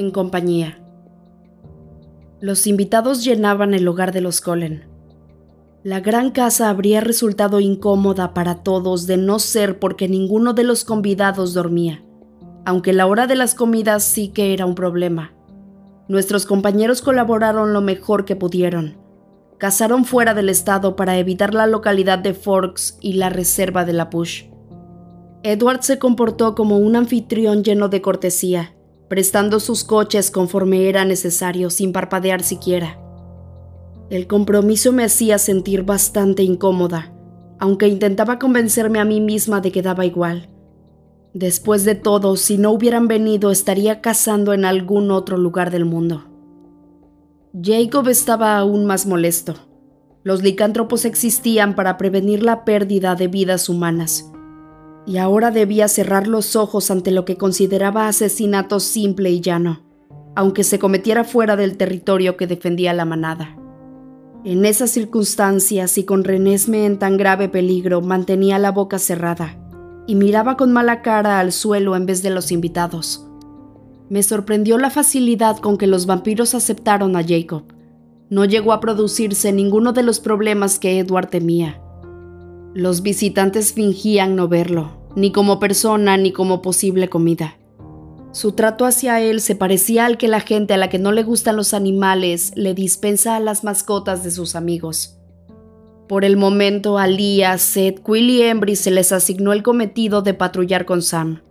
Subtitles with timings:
[0.00, 0.82] en compañía.
[2.40, 4.88] Los invitados llenaban el hogar de los Cullen.
[5.84, 10.84] La gran casa habría resultado incómoda para todos de no ser porque ninguno de los
[10.84, 12.02] convidados dormía,
[12.64, 15.34] aunque la hora de las comidas sí que era un problema.
[16.08, 18.96] Nuestros compañeros colaboraron lo mejor que pudieron.
[19.58, 24.08] Cazaron fuera del estado para evitar la localidad de Forks y la reserva de la
[24.08, 24.44] Push.
[25.42, 28.74] Edward se comportó como un anfitrión lleno de cortesía,
[29.10, 32.96] prestando sus coches conforme era necesario sin parpadear siquiera.
[34.08, 37.12] El compromiso me hacía sentir bastante incómoda,
[37.58, 40.48] aunque intentaba convencerme a mí misma de que daba igual.
[41.34, 46.26] Después de todo, si no hubieran venido, estaría cazando en algún otro lugar del mundo.
[47.60, 49.56] Jacob estaba aún más molesto.
[50.22, 54.30] Los licántropos existían para prevenir la pérdida de vidas humanas.
[55.10, 59.80] Y ahora debía cerrar los ojos ante lo que consideraba asesinato simple y llano,
[60.36, 63.56] aunque se cometiera fuera del territorio que defendía la manada.
[64.44, 69.58] En esas circunstancias y con Renesme en tan grave peligro, mantenía la boca cerrada
[70.06, 73.26] y miraba con mala cara al suelo en vez de los invitados.
[74.10, 77.64] Me sorprendió la facilidad con que los vampiros aceptaron a Jacob.
[78.28, 81.82] No llegó a producirse ninguno de los problemas que Edward temía.
[82.74, 87.56] Los visitantes fingían no verlo, ni como persona ni como posible comida.
[88.32, 91.24] Su trato hacia él se parecía al que la gente a la que no le
[91.24, 95.16] gustan los animales le dispensa a las mascotas de sus amigos.
[96.08, 100.34] Por el momento, a Lia, Seth, Quill y Embry se les asignó el cometido de
[100.34, 101.42] patrullar con Sam.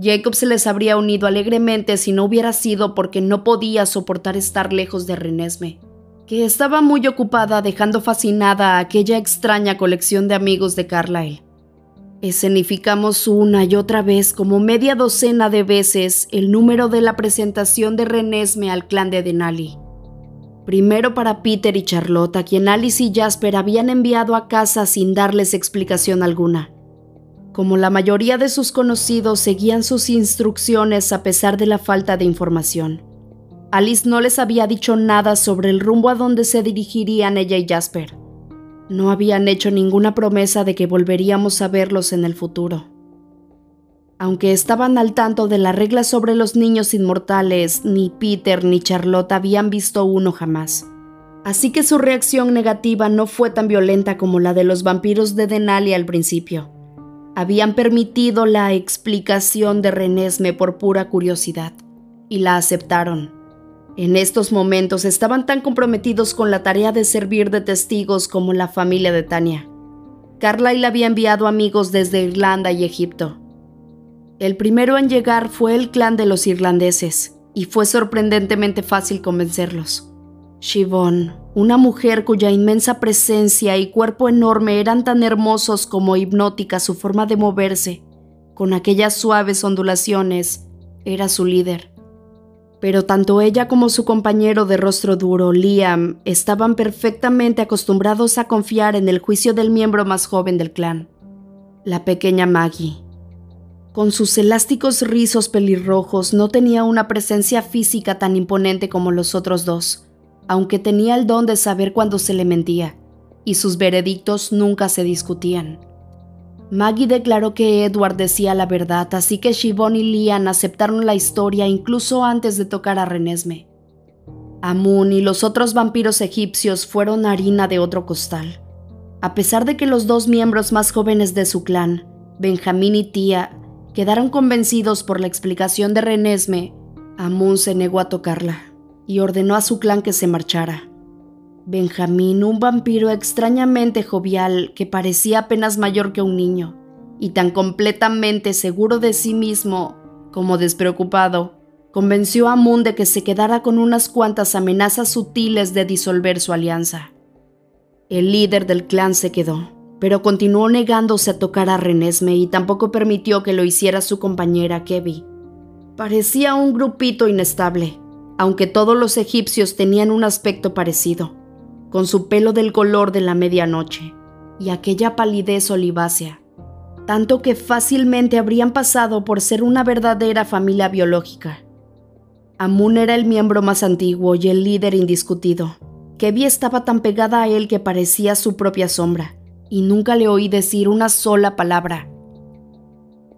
[0.00, 4.72] Jacob se les habría unido alegremente si no hubiera sido porque no podía soportar estar
[4.72, 5.80] lejos de Renesme,
[6.26, 11.42] que estaba muy ocupada dejando fascinada a aquella extraña colección de amigos de Carlyle.
[12.22, 17.96] Escenificamos una y otra vez, como media docena de veces, el número de la presentación
[17.96, 19.76] de Renesme al clan de Denali.
[20.64, 25.14] Primero para Peter y Charlotte, a quien Alice y Jasper habían enviado a casa sin
[25.14, 26.70] darles explicación alguna.
[27.52, 32.24] Como la mayoría de sus conocidos seguían sus instrucciones a pesar de la falta de
[32.24, 33.02] información.
[33.72, 37.66] Alice no les había dicho nada sobre el rumbo a donde se dirigirían ella y
[37.66, 38.21] Jasper.
[38.88, 42.88] No habían hecho ninguna promesa de que volveríamos a verlos en el futuro.
[44.18, 49.32] Aunque estaban al tanto de la regla sobre los niños inmortales, ni Peter ni Charlotte
[49.32, 50.86] habían visto uno jamás.
[51.44, 55.48] Así que su reacción negativa no fue tan violenta como la de los vampiros de
[55.48, 56.70] Denali al principio.
[57.34, 61.72] Habían permitido la explicación de Renesme por pura curiosidad,
[62.28, 63.41] y la aceptaron.
[63.96, 68.68] En estos momentos estaban tan comprometidos con la tarea de servir de testigos como la
[68.68, 69.68] familia de Tania.
[70.40, 73.38] Carlyle había enviado amigos desde Irlanda y Egipto.
[74.38, 80.10] El primero en llegar fue el clan de los irlandeses, y fue sorprendentemente fácil convencerlos.
[80.60, 86.94] Shivon, una mujer cuya inmensa presencia y cuerpo enorme eran tan hermosos como hipnótica su
[86.94, 88.02] forma de moverse,
[88.54, 90.66] con aquellas suaves ondulaciones,
[91.04, 91.91] era su líder
[92.82, 98.96] pero tanto ella como su compañero de rostro duro, Liam, estaban perfectamente acostumbrados a confiar
[98.96, 101.08] en el juicio del miembro más joven del clan,
[101.84, 102.96] la pequeña Maggie.
[103.92, 109.64] Con sus elásticos rizos pelirrojos no tenía una presencia física tan imponente como los otros
[109.64, 110.08] dos,
[110.48, 112.96] aunque tenía el don de saber cuándo se le mentía,
[113.44, 115.78] y sus veredictos nunca se discutían.
[116.72, 121.66] Maggie declaró que Edward decía la verdad, así que Shivon y Lian aceptaron la historia
[121.66, 123.68] incluso antes de tocar a Renesme.
[124.62, 128.62] Amun y los otros vampiros egipcios fueron harina de otro costal.
[129.20, 132.06] A pesar de que los dos miembros más jóvenes de su clan,
[132.38, 133.54] Benjamín y Tía,
[133.92, 136.72] quedaron convencidos por la explicación de Renesme,
[137.18, 138.62] Amun se negó a tocarla
[139.06, 140.84] y ordenó a su clan que se marchara.
[141.64, 146.76] Benjamín, un vampiro extrañamente jovial que parecía apenas mayor que un niño,
[147.20, 149.96] y tan completamente seguro de sí mismo
[150.32, 151.54] como despreocupado,
[151.92, 156.52] convenció a Moon de que se quedara con unas cuantas amenazas sutiles de disolver su
[156.52, 157.12] alianza.
[158.08, 159.70] El líder del clan se quedó,
[160.00, 164.82] pero continuó negándose a tocar a Renesme y tampoco permitió que lo hiciera su compañera
[164.82, 165.24] Kevi.
[165.96, 168.00] Parecía un grupito inestable,
[168.36, 171.40] aunque todos los egipcios tenían un aspecto parecido
[171.92, 174.14] con su pelo del color de la medianoche
[174.58, 176.40] y aquella palidez olivácea,
[177.06, 181.58] tanto que fácilmente habrían pasado por ser una verdadera familia biológica.
[182.58, 185.76] Amun era el miembro más antiguo y el líder indiscutido.
[186.16, 189.36] Kevi estaba tan pegada a él que parecía su propia sombra,
[189.68, 192.08] y nunca le oí decir una sola palabra.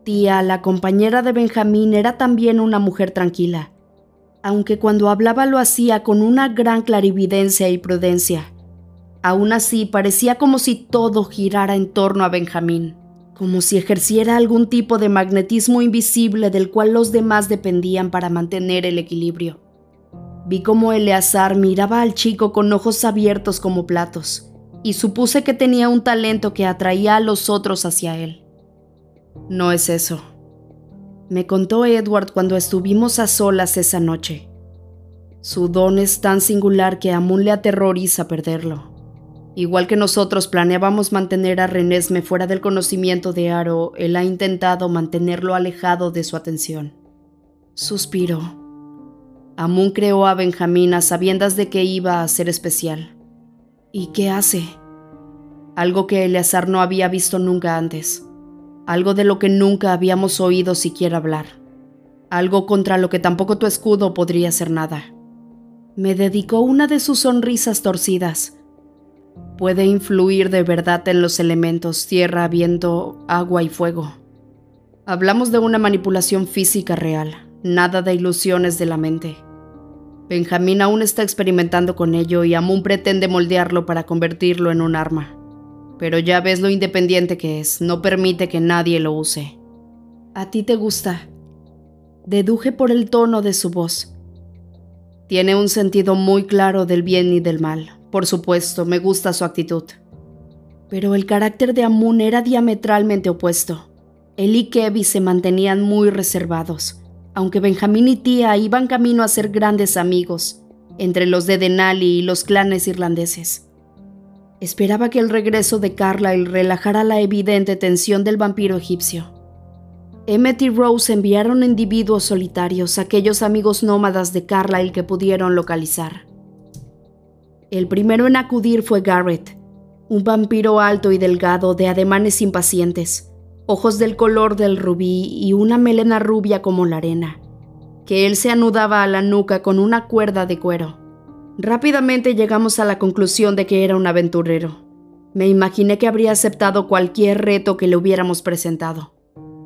[0.05, 3.73] Tía, la compañera de Benjamín, era también una mujer tranquila.
[4.45, 8.53] Aunque cuando hablaba lo hacía con una gran clarividencia y prudencia.
[9.23, 12.95] Aún así, parecía como si todo girara en torno a Benjamín,
[13.35, 18.85] como si ejerciera algún tipo de magnetismo invisible del cual los demás dependían para mantener
[18.85, 19.61] el equilibrio.
[20.47, 24.53] Vi cómo Eleazar miraba al chico con ojos abiertos como platos,
[24.83, 28.45] y supuse que tenía un talento que atraía a los otros hacia él.
[29.49, 30.21] No es eso,
[31.31, 34.49] me contó Edward cuando estuvimos a solas esa noche.
[35.41, 38.93] Su don es tan singular que a Moon le aterroriza perderlo.
[39.57, 44.89] Igual que nosotros planeábamos mantener a Renesme fuera del conocimiento de Aro, él ha intentado
[44.89, 46.95] mantenerlo alejado de su atención.
[47.75, 48.41] Suspiró.
[49.57, 53.17] Amun creó a Benjamín a sabiendas de que iba a ser especial.
[53.93, 54.65] ¿Y qué hace?
[55.77, 58.24] Algo que Eleazar no había visto nunca antes
[58.87, 61.47] algo de lo que nunca habíamos oído siquiera hablar,
[62.31, 65.15] algo contra lo que tampoco tu escudo podría hacer nada.
[65.97, 68.59] Me dedicó una de sus sonrisas torcidas.
[69.57, 74.15] Puede influir de verdad en los elementos tierra, viento, agua y fuego.
[75.07, 79.37] Hablamos de una manipulación física real, nada de ilusiones de la mente.
[80.29, 85.37] Benjamín aún está experimentando con ello y Amun pretende moldearlo para convertirlo en un arma
[85.99, 89.59] pero ya ves lo independiente que es, no permite que nadie lo use.
[90.35, 91.29] A ti te gusta.
[92.27, 94.15] Deduje por el tono de su voz.
[95.29, 97.99] Tiene un sentido muy claro del bien y del mal.
[98.11, 99.85] Por supuesto, me gusta su actitud.
[100.89, 103.89] Pero el carácter de Amun era diametralmente opuesto.
[104.37, 107.01] Él y Kevin se mantenían muy reservados,
[107.35, 110.63] aunque Benjamín y Tía iban camino a ser grandes amigos,
[110.99, 113.64] entre los de Denali y los clanes irlandeses.
[114.65, 119.27] Esperaba que el regreso de Carlyle relajara la evidente tensión del vampiro egipcio.
[120.27, 126.25] Emmet y Rose enviaron individuos solitarios, aquellos amigos nómadas de Carlyle que pudieron localizar.
[127.71, 129.55] El primero en acudir fue Garrett,
[130.09, 133.31] un vampiro alto y delgado de ademanes impacientes,
[133.67, 137.39] ojos del color del rubí y una melena rubia como la arena,
[138.07, 141.04] que él se anudaba a la nuca con una cuerda de cuero.
[141.59, 144.85] Rápidamente llegamos a la conclusión de que era un aventurero.
[145.35, 149.15] Me imaginé que habría aceptado cualquier reto que le hubiéramos presentado,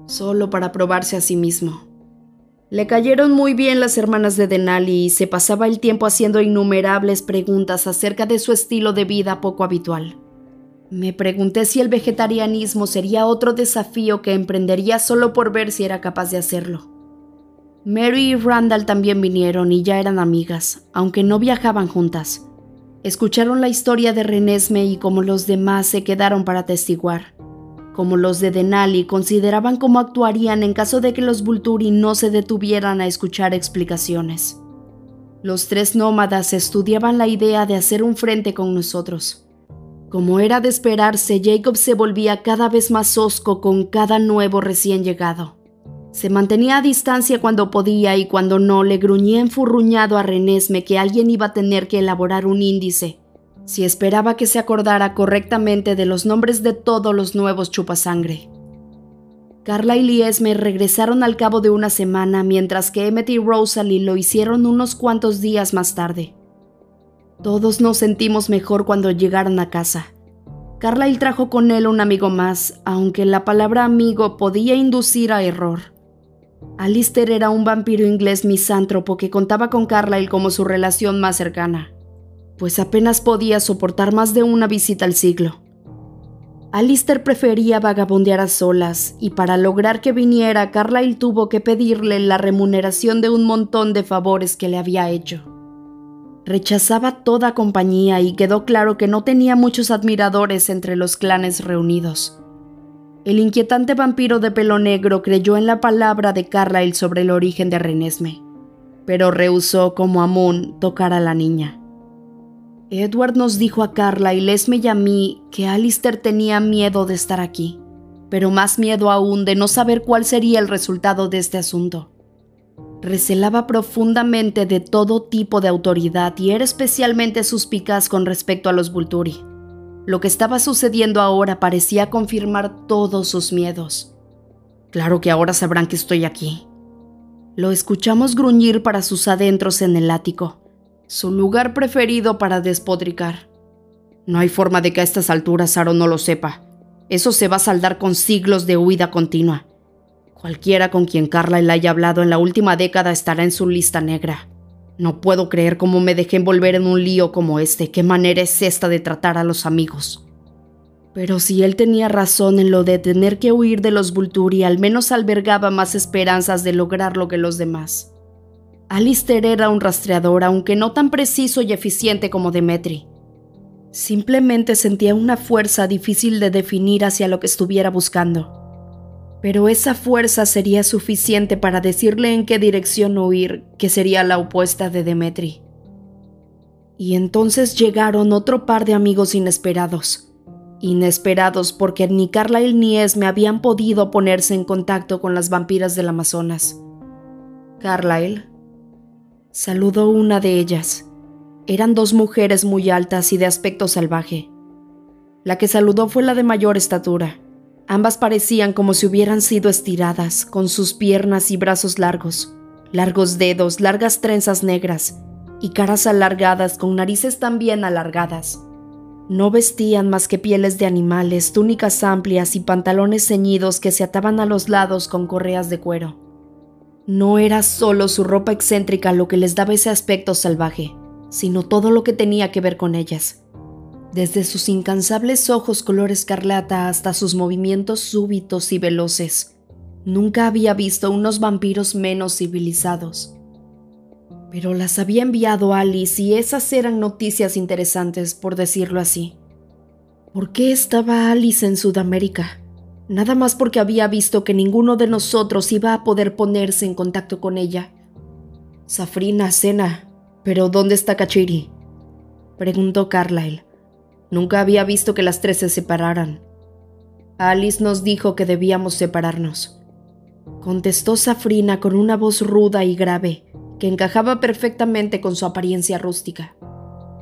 [0.06, 1.88] solo para probarse a sí mismo.
[2.70, 7.22] Le cayeron muy bien las hermanas de Denali y se pasaba el tiempo haciendo innumerables
[7.22, 10.18] preguntas acerca de su estilo de vida poco habitual.
[10.90, 16.02] Me pregunté si el vegetarianismo sería otro desafío que emprendería solo por ver si era
[16.02, 16.97] capaz de hacerlo.
[17.88, 22.44] Mary y Randall también vinieron y ya eran amigas, aunque no viajaban juntas.
[23.02, 27.34] Escucharon la historia de Renesme y como los demás se quedaron para testiguar.
[27.94, 32.28] Como los de Denali consideraban cómo actuarían en caso de que los Vulturi no se
[32.28, 34.60] detuvieran a escuchar explicaciones.
[35.42, 39.48] Los tres nómadas estudiaban la idea de hacer un frente con nosotros.
[40.10, 45.04] Como era de esperarse, Jacob se volvía cada vez más hosco con cada nuevo recién
[45.04, 45.57] llegado.
[46.18, 50.98] Se mantenía a distancia cuando podía y cuando no le gruñía enfurruñado a Renesme que
[50.98, 53.20] alguien iba a tener que elaborar un índice,
[53.66, 58.50] si esperaba que se acordara correctamente de los nombres de todos los nuevos chupasangre.
[59.62, 64.16] Carla y Esme regresaron al cabo de una semana, mientras que Emmett y Rosalie lo
[64.16, 66.34] hicieron unos cuantos días más tarde.
[67.44, 70.06] Todos nos sentimos mejor cuando llegaron a casa.
[70.80, 75.96] Carlyle trajo con él un amigo más, aunque la palabra amigo podía inducir a error.
[76.78, 81.92] Alistair era un vampiro inglés misántropo que contaba con Carlyle como su relación más cercana,
[82.56, 85.60] pues apenas podía soportar más de una visita al siglo.
[86.70, 92.36] Alistair prefería vagabundear a solas, y para lograr que viniera, Carlyle tuvo que pedirle la
[92.36, 95.42] remuneración de un montón de favores que le había hecho.
[96.44, 102.38] Rechazaba toda compañía y quedó claro que no tenía muchos admiradores entre los clanes reunidos.
[103.24, 107.68] El inquietante vampiro de pelo negro creyó en la palabra de Carlyle sobre el origen
[107.68, 108.40] de Renesme,
[109.06, 111.80] pero rehusó como Amun tocar a la niña.
[112.90, 117.40] Edward nos dijo a Carlyle, Esme y a mí que Alistair tenía miedo de estar
[117.40, 117.78] aquí,
[118.30, 122.10] pero más miedo aún de no saber cuál sería el resultado de este asunto.
[123.02, 128.92] Recelaba profundamente de todo tipo de autoridad y era especialmente suspicaz con respecto a los
[128.92, 129.47] Vulturi.
[130.08, 134.14] Lo que estaba sucediendo ahora parecía confirmar todos sus miedos.
[134.90, 136.66] Claro que ahora sabrán que estoy aquí.
[137.56, 140.62] Lo escuchamos gruñir para sus adentros en el ático,
[141.08, 143.50] su lugar preferido para despodricar.
[144.26, 146.62] No hay forma de que a estas alturas Aro no lo sepa.
[147.10, 149.66] Eso se va a saldar con siglos de huida continua.
[150.32, 154.00] Cualquiera con quien Carla le haya hablado en la última década estará en su lista
[154.00, 154.48] negra.
[154.98, 157.90] No puedo creer cómo me dejé envolver en un lío como este.
[157.90, 160.24] ¿Qué manera es esta de tratar a los amigos?
[161.14, 164.78] Pero si él tenía razón en lo de tener que huir de los Vulturi, al
[164.78, 168.12] menos albergaba más esperanzas de lograrlo que los demás.
[168.88, 173.06] Alistair era un rastreador, aunque no tan preciso y eficiente como Demetri.
[173.92, 178.67] Simplemente sentía una fuerza difícil de definir hacia lo que estuviera buscando.
[179.40, 184.90] Pero esa fuerza sería suficiente para decirle en qué dirección huir, que sería la opuesta
[184.90, 185.62] de Demetri.
[186.96, 190.32] Y entonces llegaron otro par de amigos inesperados.
[190.80, 196.08] Inesperados porque ni Carlyle ni Esme habían podido ponerse en contacto con las vampiras del
[196.08, 196.80] Amazonas.
[197.78, 198.48] Carlyle
[199.52, 201.08] saludó una de ellas.
[201.68, 204.50] Eran dos mujeres muy altas y de aspecto salvaje.
[205.44, 207.38] La que saludó fue la de mayor estatura
[207.90, 212.54] Ambas parecían como si hubieran sido estiradas, con sus piernas y brazos largos,
[212.92, 215.18] largos dedos, largas trenzas negras
[215.62, 218.62] y caras alargadas con narices también alargadas.
[219.30, 224.38] No vestían más que pieles de animales, túnicas amplias y pantalones ceñidos que se ataban
[224.38, 226.18] a los lados con correas de cuero.
[227.06, 230.94] No era solo su ropa excéntrica lo que les daba ese aspecto salvaje,
[231.30, 233.42] sino todo lo que tenía que ver con ellas
[234.18, 239.54] desde sus incansables ojos color escarlata hasta sus movimientos súbitos y veloces.
[240.04, 243.36] Nunca había visto unos vampiros menos civilizados.
[244.50, 249.36] Pero las había enviado Alice y esas eran noticias interesantes, por decirlo así.
[250.32, 252.60] ¿Por qué estaba Alice en Sudamérica?
[253.08, 257.40] Nada más porque había visto que ninguno de nosotros iba a poder ponerse en contacto
[257.40, 257.92] con ella.
[258.86, 260.10] Safrina, cena.
[260.42, 261.70] ¿Pero dónde está Kachiri?
[262.58, 263.67] Preguntó Carlyle.
[264.30, 266.40] Nunca había visto que las tres se separaran.
[267.38, 269.80] Alice nos dijo que debíamos separarnos.
[270.60, 273.44] Contestó Safrina con una voz ruda y grave,
[273.78, 276.56] que encajaba perfectamente con su apariencia rústica.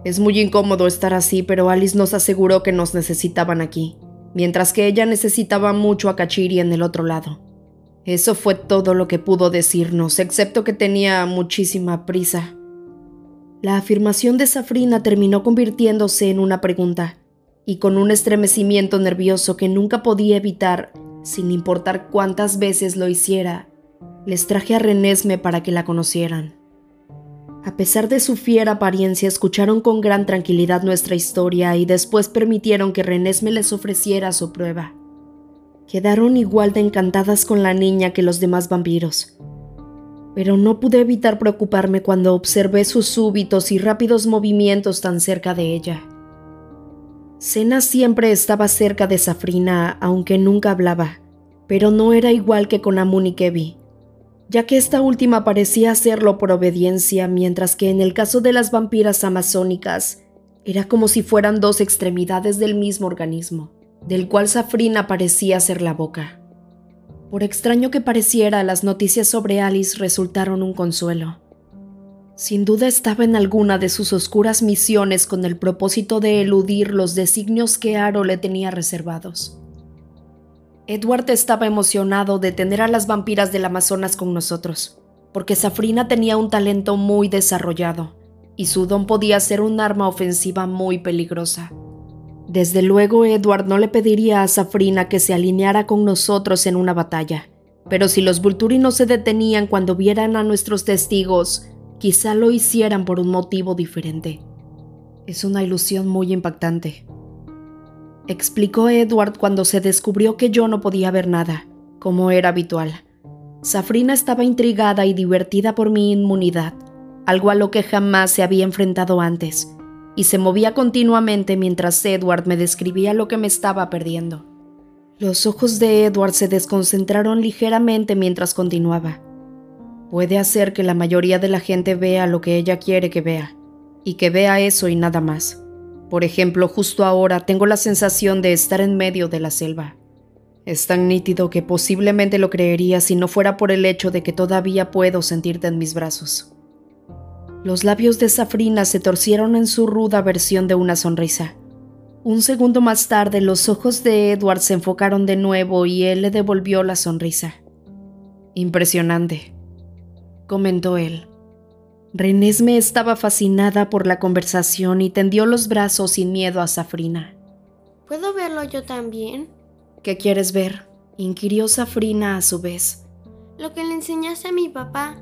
[0.04, 3.96] Es muy incómodo estar así, pero Alice nos aseguró que nos necesitaban aquí,
[4.34, 7.40] mientras que ella necesitaba mucho a Kachiri en el otro lado.
[8.04, 12.54] Eso fue todo lo que pudo decirnos, excepto que tenía muchísima prisa.
[13.66, 17.18] La afirmación de Safrina terminó convirtiéndose en una pregunta,
[17.64, 20.92] y con un estremecimiento nervioso que nunca podía evitar,
[21.25, 23.68] sin importar cuántas veces lo hiciera,
[24.25, 26.54] les traje a Renesme para que la conocieran.
[27.64, 32.92] A pesar de su fiera apariencia, escucharon con gran tranquilidad nuestra historia y después permitieron
[32.92, 34.94] que Renesme les ofreciera su prueba.
[35.88, 39.37] Quedaron igual de encantadas con la niña que los demás vampiros
[40.37, 45.75] pero no pude evitar preocuparme cuando observé sus súbitos y rápidos movimientos tan cerca de
[45.75, 46.02] ella.
[47.38, 51.23] Sena siempre estaba cerca de Safrina, aunque nunca hablaba,
[51.66, 53.78] pero no era igual que con Amun y Kevi,
[54.50, 58.71] ya que esta última parecía hacerlo por obediencia, mientras que en el caso de las
[58.71, 60.23] vampiras amazónicas,
[60.66, 63.71] era como si fueran dos extremidades del mismo organismo,
[64.07, 66.45] del cual Safrina parecía ser la boca.
[67.37, 71.38] Por extraño que pareciera, las noticias sobre Alice resultaron un consuelo.
[72.35, 77.14] Sin duda estaba en alguna de sus oscuras misiones con el propósito de eludir los
[77.14, 79.61] designios que Aro le tenía reservados.
[80.87, 84.99] Edward estaba emocionado de tener a las vampiras del Amazonas con nosotros,
[85.35, 88.16] porque Safrina tenía un talento muy desarrollado,
[88.57, 91.71] y su don podía ser un arma ofensiva muy peligrosa.
[92.48, 96.94] Desde luego Edward no le pediría a Safrina que se alineara con nosotros en una
[96.94, 97.48] batalla,
[97.88, 101.66] pero si los Vulturi no se detenían cuando vieran a nuestros testigos,
[101.98, 104.40] quizá lo hicieran por un motivo diferente.
[105.26, 107.04] Es una ilusión muy impactante.
[108.28, 111.66] Explicó Edward cuando se descubrió que yo no podía ver nada,
[111.98, 112.92] como era habitual.
[113.62, 116.74] Safrina estaba intrigada y divertida por mi inmunidad,
[117.24, 119.75] algo a lo que jamás se había enfrentado antes
[120.16, 124.46] y se movía continuamente mientras Edward me describía lo que me estaba perdiendo.
[125.18, 129.20] Los ojos de Edward se desconcentraron ligeramente mientras continuaba.
[130.11, 133.56] Puede hacer que la mayoría de la gente vea lo que ella quiere que vea,
[134.04, 135.62] y que vea eso y nada más.
[136.11, 139.96] Por ejemplo, justo ahora tengo la sensación de estar en medio de la selva.
[140.64, 144.32] Es tan nítido que posiblemente lo creería si no fuera por el hecho de que
[144.32, 146.55] todavía puedo sentirte en mis brazos.
[147.66, 151.56] Los labios de Safrina se torcieron en su ruda versión de una sonrisa.
[152.23, 156.30] Un segundo más tarde los ojos de Edward se enfocaron de nuevo y él le
[156.30, 157.56] devolvió la sonrisa.
[158.54, 159.52] Impresionante,
[160.46, 161.26] comentó él.
[162.14, 167.35] Renesme estaba fascinada por la conversación y tendió los brazos sin miedo a Safrina.
[168.06, 169.49] ¿Puedo verlo yo también?
[170.04, 170.87] ¿Qué quieres ver?
[171.16, 173.06] inquirió Safrina a su vez.
[173.58, 175.20] Lo que le enseñaste a mi papá.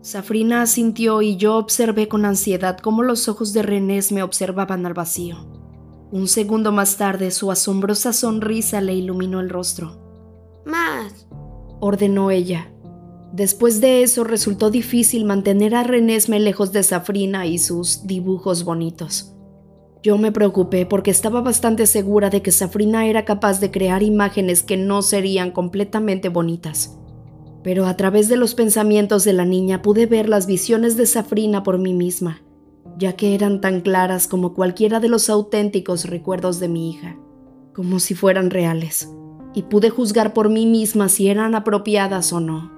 [0.00, 4.94] Safrina asintió y yo observé con ansiedad cómo los ojos de Renés me observaban al
[4.94, 5.36] vacío.
[6.10, 10.62] Un segundo más tarde su asombrosa sonrisa le iluminó el rostro.
[10.64, 11.28] Más,
[11.80, 12.72] ordenó ella.
[13.32, 19.34] Después de eso resultó difícil mantener a Renesme lejos de Safrina y sus dibujos bonitos.
[20.02, 24.62] Yo me preocupé porque estaba bastante segura de que Safrina era capaz de crear imágenes
[24.62, 26.97] que no serían completamente bonitas.
[27.62, 31.62] Pero a través de los pensamientos de la niña pude ver las visiones de Safrina
[31.62, 32.42] por mí misma,
[32.96, 37.16] ya que eran tan claras como cualquiera de los auténticos recuerdos de mi hija,
[37.74, 39.12] como si fueran reales,
[39.54, 42.72] y pude juzgar por mí misma si eran apropiadas o no.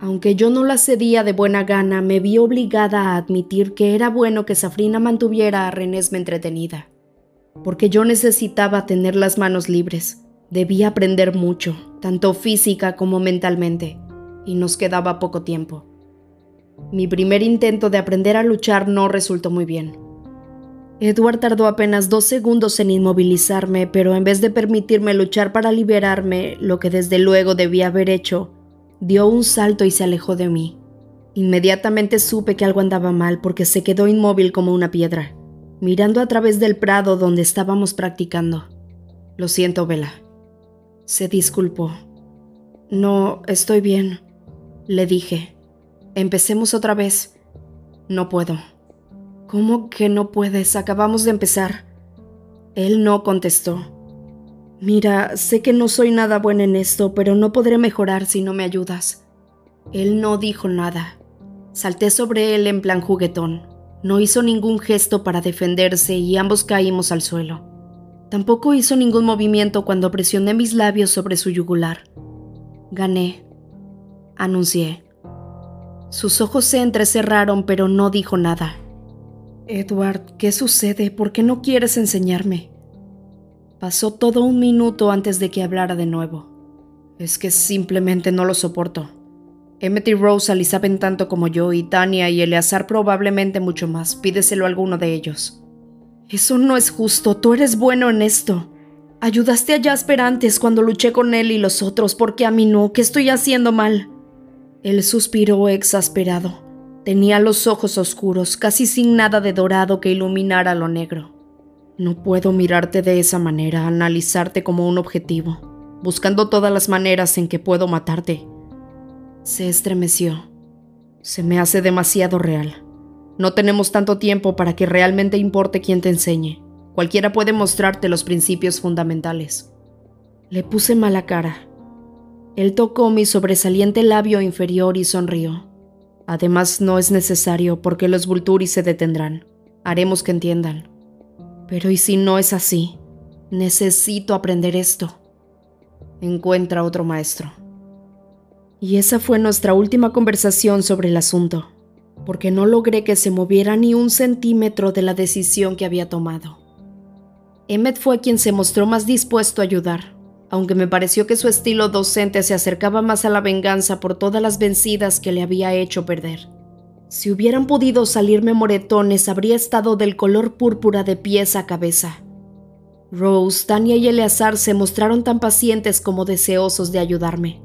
[0.00, 4.10] Aunque yo no la cedía de buena gana, me vi obligada a admitir que era
[4.10, 6.88] bueno que Safrina mantuviera a Renesme entretenida,
[7.62, 10.21] porque yo necesitaba tener las manos libres.
[10.52, 13.98] Debía aprender mucho, tanto física como mentalmente,
[14.44, 15.86] y nos quedaba poco tiempo.
[16.92, 19.96] Mi primer intento de aprender a luchar no resultó muy bien.
[21.00, 26.58] Edward tardó apenas dos segundos en inmovilizarme, pero en vez de permitirme luchar para liberarme,
[26.60, 28.50] lo que desde luego debía haber hecho,
[29.00, 30.78] dio un salto y se alejó de mí.
[31.32, 35.34] Inmediatamente supe que algo andaba mal porque se quedó inmóvil como una piedra,
[35.80, 38.66] mirando a través del prado donde estábamos practicando.
[39.38, 40.21] Lo siento, Vela.
[41.04, 41.92] Se disculpó.
[42.90, 44.20] No, estoy bien,
[44.86, 45.56] le dije.
[46.14, 47.36] Empecemos otra vez.
[48.08, 48.58] No puedo.
[49.48, 50.76] ¿Cómo que no puedes?
[50.76, 51.86] Acabamos de empezar.
[52.74, 53.92] Él no contestó.
[54.80, 58.52] Mira, sé que no soy nada buena en esto, pero no podré mejorar si no
[58.52, 59.24] me ayudas.
[59.92, 61.18] Él no dijo nada.
[61.72, 63.62] Salté sobre él en plan juguetón.
[64.02, 67.71] No hizo ningún gesto para defenderse y ambos caímos al suelo.
[68.32, 72.04] Tampoco hizo ningún movimiento cuando presioné mis labios sobre su yugular.
[72.90, 73.44] Gané,
[74.38, 75.04] anuncié.
[76.08, 78.76] Sus ojos se entrecerraron, pero no dijo nada.
[79.66, 81.10] Edward, ¿qué sucede?
[81.10, 82.70] ¿Por qué no quieres enseñarme?
[83.78, 87.14] Pasó todo un minuto antes de que hablara de nuevo.
[87.18, 89.10] Es que simplemente no lo soporto.
[89.78, 94.16] Emmett y Rosalie saben tanto como yo y Tania y Eleazar probablemente mucho más.
[94.16, 95.61] Pídeselo a alguno de ellos.
[96.32, 97.36] Eso no es justo.
[97.36, 98.70] Tú eres bueno en esto.
[99.20, 102.14] Ayudaste a Jasper antes cuando luché con él y los otros.
[102.14, 102.94] ¿Por qué a mí no?
[102.94, 104.08] ¿Qué estoy haciendo mal?
[104.82, 106.62] Él suspiró exasperado.
[107.04, 111.34] Tenía los ojos oscuros, casi sin nada de dorado que iluminara lo negro.
[111.98, 117.46] No puedo mirarte de esa manera, analizarte como un objetivo, buscando todas las maneras en
[117.46, 118.46] que puedo matarte.
[119.42, 120.50] Se estremeció.
[121.20, 122.82] Se me hace demasiado real.
[123.38, 126.62] No tenemos tanto tiempo para que realmente importe quién te enseñe.
[126.94, 129.72] Cualquiera puede mostrarte los principios fundamentales.
[130.50, 131.66] Le puse mala cara.
[132.56, 135.66] Él tocó mi sobresaliente labio inferior y sonrió.
[136.26, 139.46] Además, no es necesario porque los Vulturi se detendrán.
[139.84, 140.88] Haremos que entiendan.
[141.66, 142.98] Pero ¿y si no es así?
[143.50, 145.18] Necesito aprender esto.
[146.20, 147.52] Encuentra otro maestro.
[148.80, 151.68] Y esa fue nuestra última conversación sobre el asunto,
[152.24, 156.58] porque no logré que se moviera ni un centímetro de la decisión que había tomado.
[157.68, 160.16] Emmet fue quien se mostró más dispuesto a ayudar,
[160.50, 164.42] aunque me pareció que su estilo docente se acercaba más a la venganza por todas
[164.42, 166.48] las vencidas que le había hecho perder.
[167.08, 172.22] Si hubieran podido salirme moretones, habría estado del color púrpura de pies a cabeza.
[173.10, 177.62] Rose, Tania y Eleazar se mostraron tan pacientes como deseosos de ayudarme.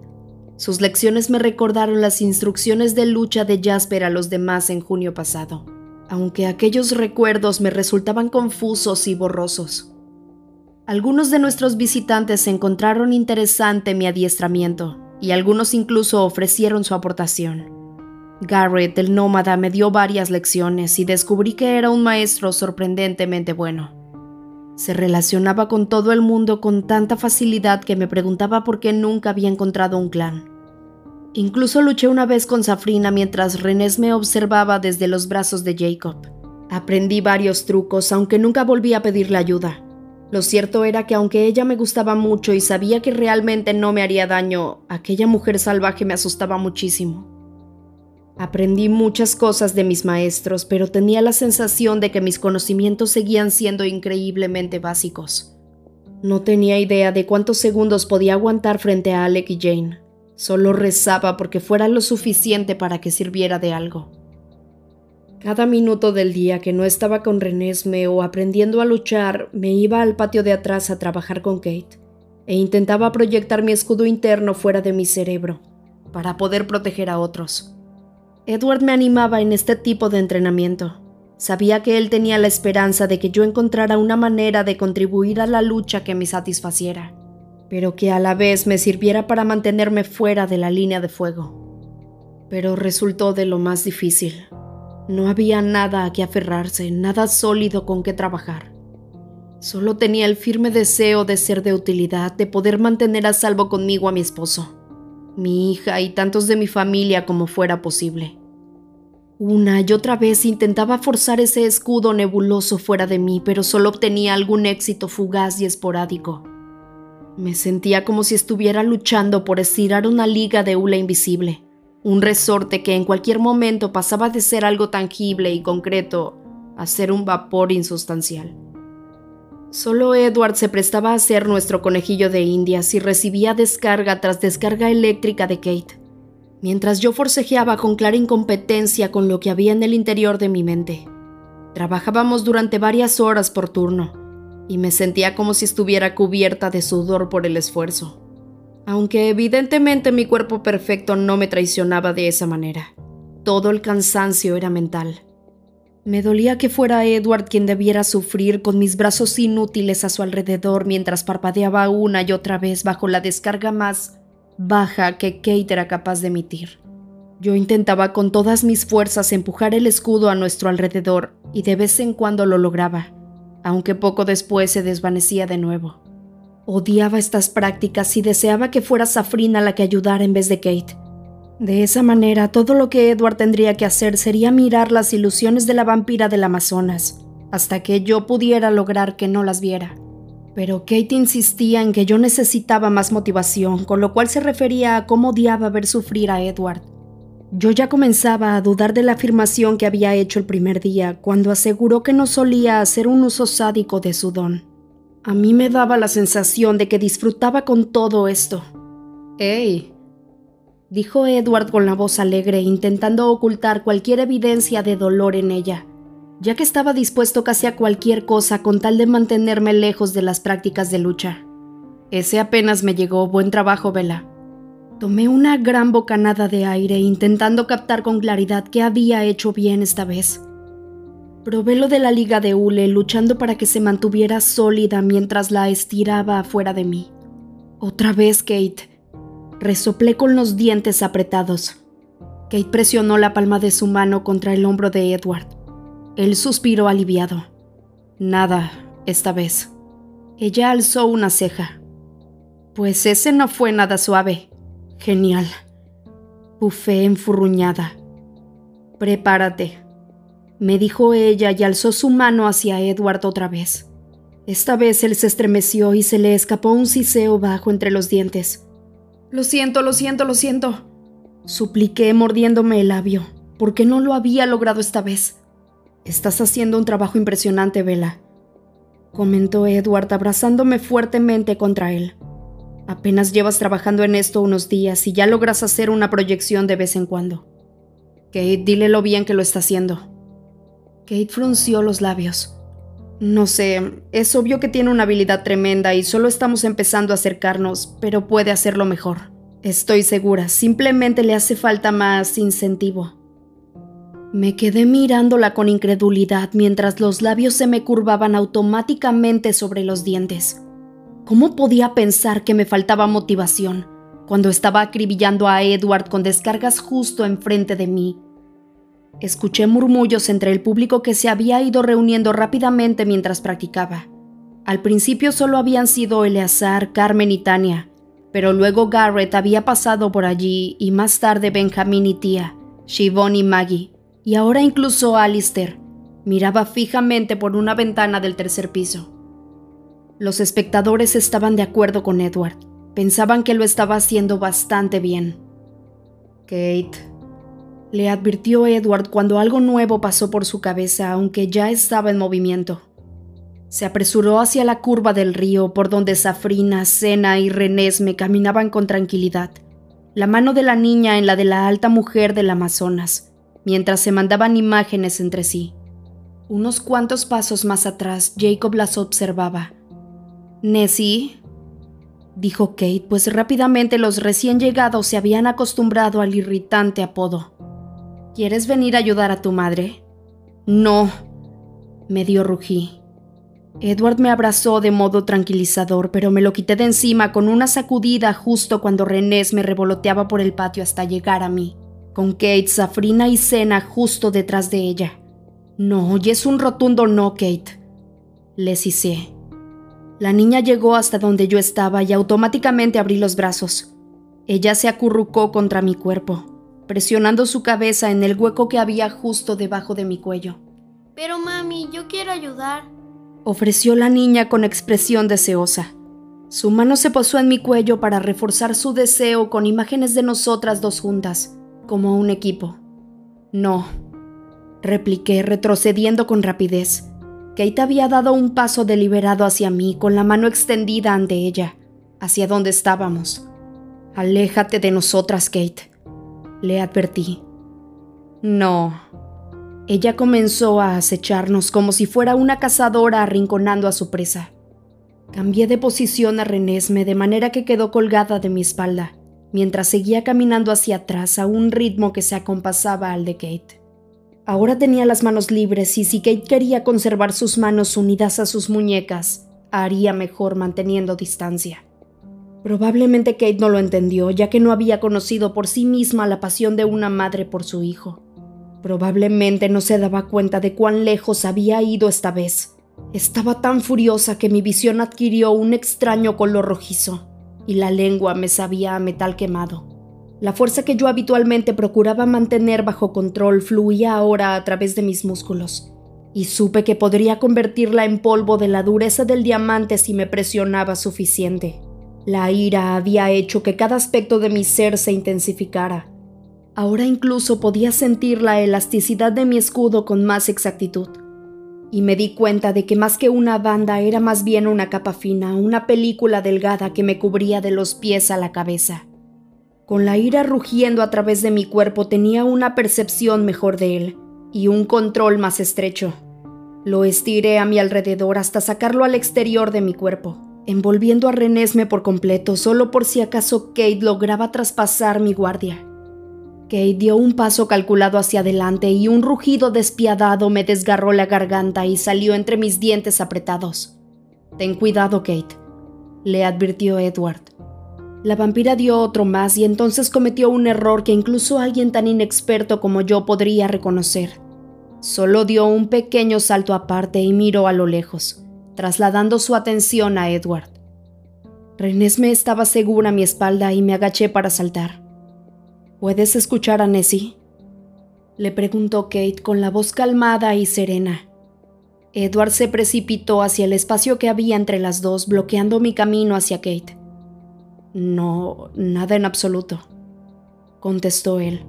[0.58, 5.14] Sus lecciones me recordaron las instrucciones de lucha de Jasper a los demás en junio
[5.14, 5.66] pasado,
[6.10, 9.94] aunque aquellos recuerdos me resultaban confusos y borrosos.
[10.88, 17.78] Algunos de nuestros visitantes encontraron interesante mi adiestramiento, y algunos incluso ofrecieron su aportación.
[18.42, 23.97] Garrett, el nómada, me dio varias lecciones y descubrí que era un maestro sorprendentemente bueno.
[24.78, 29.32] Se relacionaba con todo el mundo con tanta facilidad que me preguntaba por qué nunca
[29.32, 30.52] había encontrado un clan.
[31.34, 36.18] Incluso luché una vez con Safrina mientras Renés me observaba desde los brazos de Jacob.
[36.70, 39.84] Aprendí varios trucos, aunque nunca volví a pedirle ayuda.
[40.32, 44.04] Lo cierto era que aunque ella me gustaba mucho y sabía que realmente no me
[44.04, 47.37] haría daño, aquella mujer salvaje me asustaba muchísimo.
[48.40, 53.50] Aprendí muchas cosas de mis maestros, pero tenía la sensación de que mis conocimientos seguían
[53.50, 55.58] siendo increíblemente básicos.
[56.22, 60.00] No tenía idea de cuántos segundos podía aguantar frente a Alec y Jane.
[60.36, 64.12] Solo rezaba porque fuera lo suficiente para que sirviera de algo.
[65.40, 70.02] Cada minuto del día que no estaba con Renesme o aprendiendo a luchar, me iba
[70.02, 72.00] al patio de atrás a trabajar con Kate
[72.46, 75.60] e intentaba proyectar mi escudo interno fuera de mi cerebro
[76.12, 77.77] para poder proteger a otros.
[78.50, 81.02] Edward me animaba en este tipo de entrenamiento.
[81.36, 85.48] Sabía que él tenía la esperanza de que yo encontrara una manera de contribuir a
[85.48, 87.14] la lucha que me satisfaciera,
[87.70, 92.48] pero que a la vez me sirviera para mantenerme fuera de la línea de fuego.
[92.50, 94.48] Pero resultó de lo más difícil.
[95.10, 98.72] No había nada a que aferrarse, nada sólido con que trabajar.
[99.60, 104.08] Solo tenía el firme deseo de ser de utilidad, de poder mantener a salvo conmigo
[104.08, 104.77] a mi esposo,
[105.38, 108.38] mi hija y tantos de mi familia como fuera posible.
[109.40, 114.34] Una y otra vez intentaba forzar ese escudo nebuloso fuera de mí, pero solo obtenía
[114.34, 116.44] algún éxito fugaz y esporádico.
[117.38, 121.64] Me sentía como si estuviera luchando por estirar una liga de hula invisible,
[122.02, 126.36] un resorte que en cualquier momento pasaba de ser algo tangible y concreto
[126.76, 128.56] a ser un vapor insustancial.
[129.72, 134.90] Solo Edward se prestaba a ser nuestro conejillo de indias y recibía descarga tras descarga
[134.90, 136.08] eléctrica de Kate
[136.62, 140.64] mientras yo forcejeaba con clara incompetencia con lo que había en el interior de mi
[140.64, 141.08] mente.
[141.74, 144.14] Trabajábamos durante varias horas por turno,
[144.68, 148.20] y me sentía como si estuviera cubierta de sudor por el esfuerzo,
[148.86, 152.94] aunque evidentemente mi cuerpo perfecto no me traicionaba de esa manera.
[153.44, 155.22] Todo el cansancio era mental.
[156.08, 160.86] Me dolía que fuera Edward quien debiera sufrir con mis brazos inútiles a su alrededor
[160.86, 164.18] mientras parpadeaba una y otra vez bajo la descarga más
[164.58, 166.80] baja que Kate era capaz de emitir.
[167.42, 172.00] Yo intentaba con todas mis fuerzas empujar el escudo a nuestro alrededor y de vez
[172.00, 173.08] en cuando lo lograba,
[173.66, 176.00] aunque poco después se desvanecía de nuevo.
[176.66, 180.98] Odiaba estas prácticas y deseaba que fuera Safrina la que ayudara en vez de Kate.
[181.60, 185.74] De esa manera, todo lo que Edward tendría que hacer sería mirar las ilusiones de
[185.74, 189.96] la vampira del Amazonas, hasta que yo pudiera lograr que no las viera.
[190.54, 195.06] Pero Kate insistía en que yo necesitaba más motivación, con lo cual se refería a
[195.08, 196.82] cómo odiaba ver sufrir a Edward.
[197.52, 201.50] Yo ya comenzaba a dudar de la afirmación que había hecho el primer día, cuando
[201.50, 204.64] aseguró que no solía hacer un uso sádico de su don.
[205.24, 208.64] A mí me daba la sensación de que disfrutaba con todo esto.
[209.40, 209.97] ¡Ey!
[210.90, 215.86] Dijo Edward con la voz alegre, intentando ocultar cualquier evidencia de dolor en ella
[216.40, 220.40] ya que estaba dispuesto casi a cualquier cosa con tal de mantenerme lejos de las
[220.40, 221.44] prácticas de lucha.
[222.12, 223.28] Ese apenas me llegó.
[223.28, 224.26] Buen trabajo, Vela.
[225.00, 230.06] Tomé una gran bocanada de aire intentando captar con claridad qué había hecho bien esta
[230.06, 230.42] vez.
[231.44, 235.70] Probé lo de la liga de hule luchando para que se mantuviera sólida mientras la
[235.70, 237.12] estiraba afuera de mí.
[237.80, 238.97] Otra vez, Kate.
[239.60, 241.78] Resoplé con los dientes apretados.
[242.50, 245.48] Kate presionó la palma de su mano contra el hombro de Edward.
[246.16, 247.48] Él suspiró aliviado.
[248.20, 248.72] Nada,
[249.06, 249.72] esta vez.
[250.38, 251.82] Ella alzó una ceja.
[252.74, 254.50] Pues ese no fue nada suave.
[255.00, 255.48] Genial.
[256.60, 257.94] Bufé enfurruñada.
[259.00, 259.80] Prepárate,
[260.60, 263.88] me dijo ella y alzó su mano hacia Edward otra vez.
[264.48, 268.67] Esta vez él se estremeció y se le escapó un siseo bajo entre los dientes.
[269.30, 270.88] Lo siento, lo siento, lo siento.
[271.46, 273.26] Supliqué mordiéndome el labio,
[273.58, 275.38] porque no lo había logrado esta vez.
[276.06, 278.20] Estás haciendo un trabajo impresionante, Vela,
[279.12, 282.16] comentó Edward abrazándome fuertemente contra él.
[282.88, 286.96] Apenas llevas trabajando en esto unos días y ya logras hacer una proyección de vez
[286.96, 287.46] en cuando.
[288.28, 290.14] Kate, dile lo bien que lo está haciendo.
[291.06, 292.57] Kate frunció los labios.
[293.20, 297.98] No sé, es obvio que tiene una habilidad tremenda y solo estamos empezando a acercarnos,
[298.00, 299.32] pero puede hacerlo mejor.
[299.64, 303.14] Estoy segura, simplemente le hace falta más incentivo.
[304.34, 310.62] Me quedé mirándola con incredulidad mientras los labios se me curvaban automáticamente sobre los dientes.
[311.26, 313.88] ¿Cómo podía pensar que me faltaba motivación
[314.28, 318.20] cuando estaba acribillando a Edward con descargas justo enfrente de mí?
[319.20, 324.08] Escuché murmullos entre el público que se había ido reuniendo rápidamente mientras practicaba.
[324.66, 327.90] Al principio solo habían sido Eleazar, Carmen y Tania,
[328.32, 333.44] pero luego Garrett había pasado por allí y más tarde Benjamín y Tía, Shivon y
[333.44, 333.92] Maggie
[334.24, 335.80] y ahora incluso Alistair
[336.26, 339.14] miraba fijamente por una ventana del tercer piso.
[340.20, 342.58] Los espectadores estaban de acuerdo con Edward.
[342.94, 345.38] Pensaban que lo estaba haciendo bastante bien.
[346.42, 346.92] Kate,
[347.92, 352.82] le advirtió Edward cuando algo nuevo pasó por su cabeza, aunque ya estaba en movimiento.
[353.70, 357.50] Se apresuró hacia la curva del río por donde Safrina, Sena y
[358.00, 359.52] me caminaban con tranquilidad,
[360.16, 363.28] la mano de la niña en la de la alta mujer del Amazonas
[363.68, 365.74] mientras se mandaban imágenes entre sí.
[366.48, 369.74] Unos cuantos pasos más atrás, Jacob las observaba.
[370.62, 371.42] Nessie,
[372.38, 377.57] dijo Kate, pues rápidamente los recién llegados se habían acostumbrado al irritante apodo.
[378.38, 380.04] ¿Quieres venir a ayudar a tu madre?
[380.68, 381.10] No,
[382.08, 383.02] medio rugí.
[383.82, 388.36] Edward me abrazó de modo tranquilizador, pero me lo quité de encima con una sacudida
[388.36, 391.78] justo cuando Renés me revoloteaba por el patio hasta llegar a mí,
[392.14, 395.14] con Kate, Safrina y Cena justo detrás de ella.
[395.80, 397.82] No, y es un rotundo no, Kate.
[398.56, 399.34] Le cicé.
[400.20, 403.96] La niña llegó hasta donde yo estaba y automáticamente abrí los brazos.
[404.46, 406.57] Ella se acurrucó contra mi cuerpo,
[406.88, 410.60] presionando su cabeza en el hueco que había justo debajo de mi cuello.
[411.16, 412.98] Pero mami, yo quiero ayudar
[413.50, 415.96] ofreció la niña con expresión deseosa.
[416.50, 420.82] Su mano se posó en mi cuello para reforzar su deseo con imágenes de nosotras
[420.82, 422.78] dos juntas, como un equipo.
[423.54, 423.88] No,
[424.82, 427.06] repliqué, retrocediendo con rapidez.
[427.56, 431.78] Kate había dado un paso deliberado hacia mí, con la mano extendida ante ella,
[432.20, 433.48] hacia donde estábamos.
[434.14, 435.90] Aléjate de nosotras, Kate,
[436.68, 437.42] le advertí.
[438.42, 438.94] No,
[439.88, 444.52] ella comenzó a acecharnos como si fuera una cazadora arrinconando a su presa.
[445.32, 449.14] Cambié de posición a Renesme de manera que quedó colgada de mi espalda,
[449.54, 453.82] mientras seguía caminando hacia atrás a un ritmo que se acompasaba al de Kate.
[454.46, 458.70] Ahora tenía las manos libres y si Kate quería conservar sus manos unidas a sus
[458.70, 461.87] muñecas, haría mejor manteniendo distancia.
[462.68, 466.76] Probablemente Kate no lo entendió, ya que no había conocido por sí misma la pasión
[466.76, 468.22] de una madre por su hijo.
[468.84, 472.76] Probablemente no se daba cuenta de cuán lejos había ido esta vez.
[473.14, 477.30] Estaba tan furiosa que mi visión adquirió un extraño color rojizo
[477.68, 479.88] y la lengua me sabía a metal quemado.
[480.42, 485.24] La fuerza que yo habitualmente procuraba mantener bajo control fluía ahora a través de mis
[485.24, 485.94] músculos,
[486.34, 490.98] y supe que podría convertirla en polvo de la dureza del diamante si me presionaba
[490.98, 491.87] suficiente.
[492.28, 496.12] La ira había hecho que cada aspecto de mi ser se intensificara,
[496.78, 501.08] Ahora incluso podía sentir la elasticidad de mi escudo con más exactitud.
[501.90, 505.14] Y me di cuenta de que más que una banda era más bien una capa
[505.14, 509.08] fina, una película delgada que me cubría de los pies a la cabeza.
[509.88, 514.18] Con la ira rugiendo a través de mi cuerpo tenía una percepción mejor de él
[514.54, 516.14] y un control más estrecho.
[516.86, 520.38] Lo estiré a mi alrededor hasta sacarlo al exterior de mi cuerpo,
[520.68, 525.84] envolviendo a Renesme por completo solo por si acaso Kate lograba traspasar mi guardia.
[526.64, 531.86] Kate dio un paso calculado hacia adelante y un rugido despiadado me desgarró la garganta
[531.86, 533.98] y salió entre mis dientes apretados.
[534.58, 535.56] Ten cuidado, Kate,
[536.26, 537.42] le advirtió Edward.
[538.24, 542.82] La vampira dio otro más y entonces cometió un error que incluso alguien tan inexperto
[542.82, 544.42] como yo podría reconocer.
[545.00, 548.44] Solo dio un pequeño salto aparte y miró a lo lejos,
[548.78, 550.70] trasladando su atención a Edward.
[551.78, 555.02] Renés me estaba segura a mi espalda y me agaché para saltar.
[556.00, 557.36] ¿Puedes escuchar a Nessie?
[558.38, 561.28] Le preguntó Kate con la voz calmada y serena.
[562.14, 566.58] Edward se precipitó hacia el espacio que había entre las dos, bloqueando mi camino hacia
[566.58, 566.98] Kate.
[567.94, 569.82] No, nada en absoluto,
[570.80, 571.62] contestó él.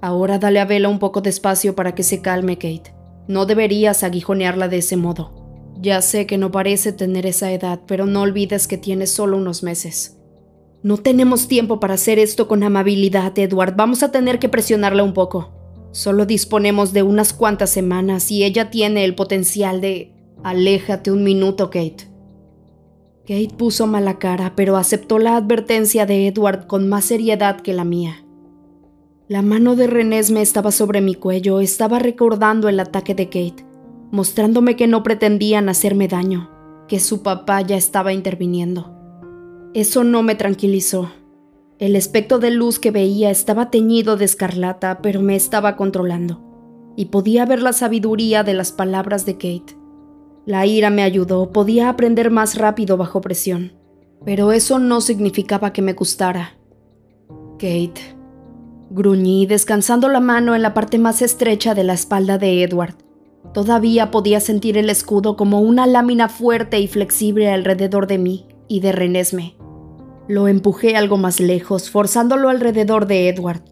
[0.00, 2.94] Ahora dale a Vela un poco de espacio para que se calme, Kate.
[3.28, 5.45] No deberías aguijonearla de ese modo.
[5.80, 9.62] Ya sé que no parece tener esa edad, pero no olvides que tienes solo unos
[9.62, 10.16] meses.
[10.82, 13.74] No tenemos tiempo para hacer esto con amabilidad, Edward.
[13.76, 15.52] Vamos a tener que presionarla un poco.
[15.90, 20.12] Solo disponemos de unas cuantas semanas y ella tiene el potencial de...
[20.44, 22.08] Aléjate un minuto, Kate.
[23.22, 27.84] Kate puso mala cara, pero aceptó la advertencia de Edward con más seriedad que la
[27.84, 28.24] mía.
[29.26, 33.65] La mano de Renés me estaba sobre mi cuello, estaba recordando el ataque de Kate,
[34.10, 36.50] mostrándome que no pretendían hacerme daño,
[36.88, 38.94] que su papá ya estaba interviniendo.
[39.74, 41.10] Eso no me tranquilizó.
[41.78, 46.42] El espectro de luz que veía estaba teñido de escarlata, pero me estaba controlando,
[46.96, 49.76] y podía ver la sabiduría de las palabras de Kate.
[50.46, 53.72] La ira me ayudó, podía aprender más rápido bajo presión,
[54.24, 56.54] pero eso no significaba que me gustara.
[57.58, 58.16] Kate.
[58.88, 62.94] Gruñí, descansando la mano en la parte más estrecha de la espalda de Edward.
[63.52, 68.80] Todavía podía sentir el escudo como una lámina fuerte y flexible alrededor de mí y
[68.80, 69.56] de Renesme.
[70.28, 73.62] Lo empujé algo más lejos, forzándolo alrededor de Edward.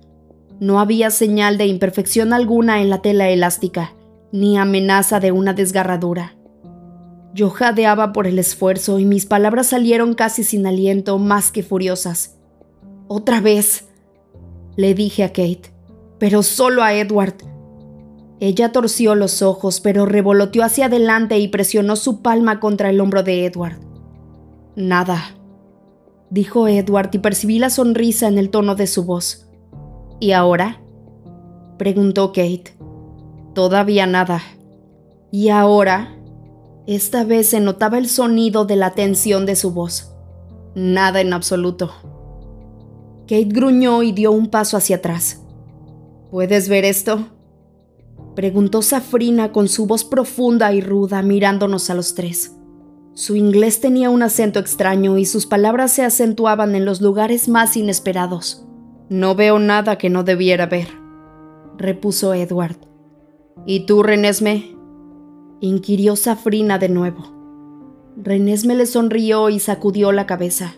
[0.61, 3.93] No había señal de imperfección alguna en la tela elástica,
[4.33, 6.37] ni amenaza de una desgarradura.
[7.35, 12.37] Yo jadeaba por el esfuerzo y mis palabras salieron casi sin aliento, más que furiosas.
[13.09, 13.89] Otra vez,
[14.77, 15.73] le dije a Kate,
[16.19, 17.35] pero solo a Edward.
[18.41, 23.23] Ella torció los ojos, pero revoloteó hacia adelante y presionó su palma contra el hombro
[23.23, 23.79] de Edward.
[24.77, 25.37] Nada,
[26.31, 29.47] dijo Edward y percibí la sonrisa en el tono de su voz.
[30.19, 30.81] ¿Y ahora?
[31.79, 32.77] Preguntó Kate.
[33.55, 34.43] Todavía nada.
[35.31, 36.17] Y ahora,
[36.87, 40.13] esta vez se notaba el sonido de la tensión de su voz.
[40.75, 41.93] Nada en absoluto.
[43.23, 45.41] Kate gruñó y dio un paso hacia atrás.
[46.31, 47.29] ¿Puedes ver esto?
[48.35, 52.57] Preguntó Safrina con su voz profunda y ruda mirándonos a los tres.
[53.15, 57.77] Su inglés tenía un acento extraño y sus palabras se acentuaban en los lugares más
[57.77, 58.67] inesperados.
[59.09, 60.89] No veo nada que no debiera ver,
[61.79, 62.77] repuso Edward.
[63.67, 64.77] ¿Y tú, Renesme?
[65.61, 67.33] inquirió Safrina de nuevo.
[68.17, 70.75] Renesme le sonrió y sacudió la cabeza.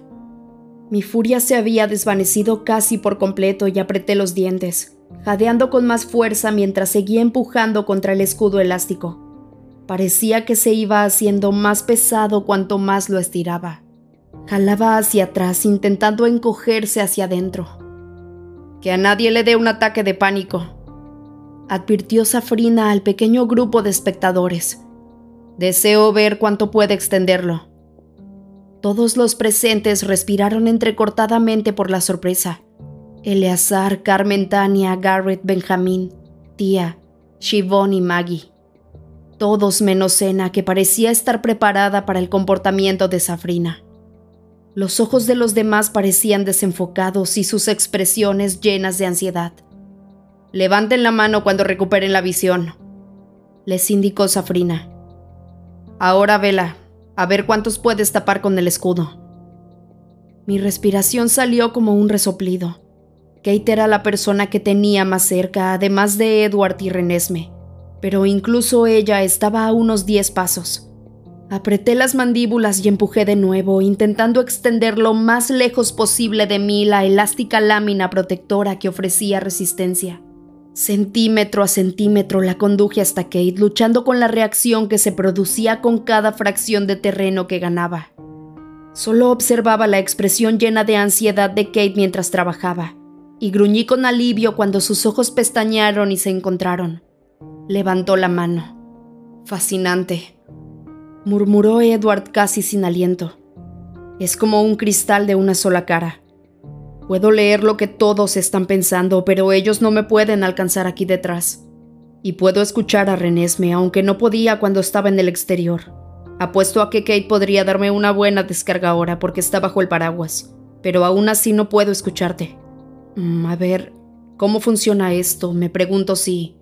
[0.91, 6.05] Mi furia se había desvanecido casi por completo y apreté los dientes, jadeando con más
[6.05, 9.23] fuerza mientras seguía empujando contra el escudo elástico.
[9.87, 13.83] Parecía que se iba haciendo más pesado cuanto más lo estiraba.
[14.47, 17.67] Jalaba hacia atrás intentando encogerse hacia adentro.
[18.81, 20.65] Que a nadie le dé un ataque de pánico,
[21.69, 24.81] advirtió Safrina al pequeño grupo de espectadores.
[25.59, 27.69] Deseo ver cuánto puede extenderlo.
[28.83, 32.61] Todos los presentes respiraron entrecortadamente por la sorpresa.
[33.27, 36.15] Eleazar, Carmen, Tania, Garrett, Benjamín,
[36.55, 36.97] Tía,
[37.41, 38.53] Shivon y Maggie.
[39.37, 43.83] Todos menos Ena, que parecía estar preparada para el comportamiento de Safrina.
[44.77, 49.55] Los ojos de los demás parecían desenfocados y sus expresiones llenas de ansiedad.
[50.53, 52.75] Levanten la mano cuando recuperen la visión,
[53.65, 54.89] les indicó Safrina.
[55.99, 56.77] Ahora vela,
[57.17, 59.21] a ver cuántos puedes tapar con el escudo.
[60.47, 62.86] Mi respiración salió como un resoplido.
[63.47, 67.53] Kate era la persona que tenía más cerca, además de Edward y Renesme,
[68.03, 70.91] pero incluso ella estaba a unos diez pasos.
[71.49, 76.87] Apreté las mandíbulas y empujé de nuevo, intentando extender lo más lejos posible de mí
[76.87, 80.21] la elástica lámina protectora que ofrecía resistencia.
[80.73, 85.99] Centímetro a centímetro la conduje hasta Kate, luchando con la reacción que se producía con
[85.99, 88.09] cada fracción de terreno que ganaba.
[88.93, 92.97] Solo observaba la expresión llena de ansiedad de Kate mientras trabajaba,
[93.39, 97.03] y gruñí con alivio cuando sus ojos pestañearon y se encontraron.
[97.69, 99.43] Levantó la mano.
[99.45, 100.37] Fascinante,
[101.25, 103.39] murmuró Edward casi sin aliento.
[104.19, 106.23] Es como un cristal de una sola cara.
[107.07, 111.65] Puedo leer lo que todos están pensando, pero ellos no me pueden alcanzar aquí detrás.
[112.23, 115.93] Y puedo escuchar a Renesme, aunque no podía cuando estaba en el exterior.
[116.41, 120.55] Apuesto a que Kate podría darme una buena descarga ahora porque está bajo el paraguas,
[120.83, 122.57] pero aún así no puedo escucharte.
[123.17, 123.93] Mm, a ver,
[124.37, 125.53] ¿cómo funciona esto?
[125.53, 126.57] Me pregunto si...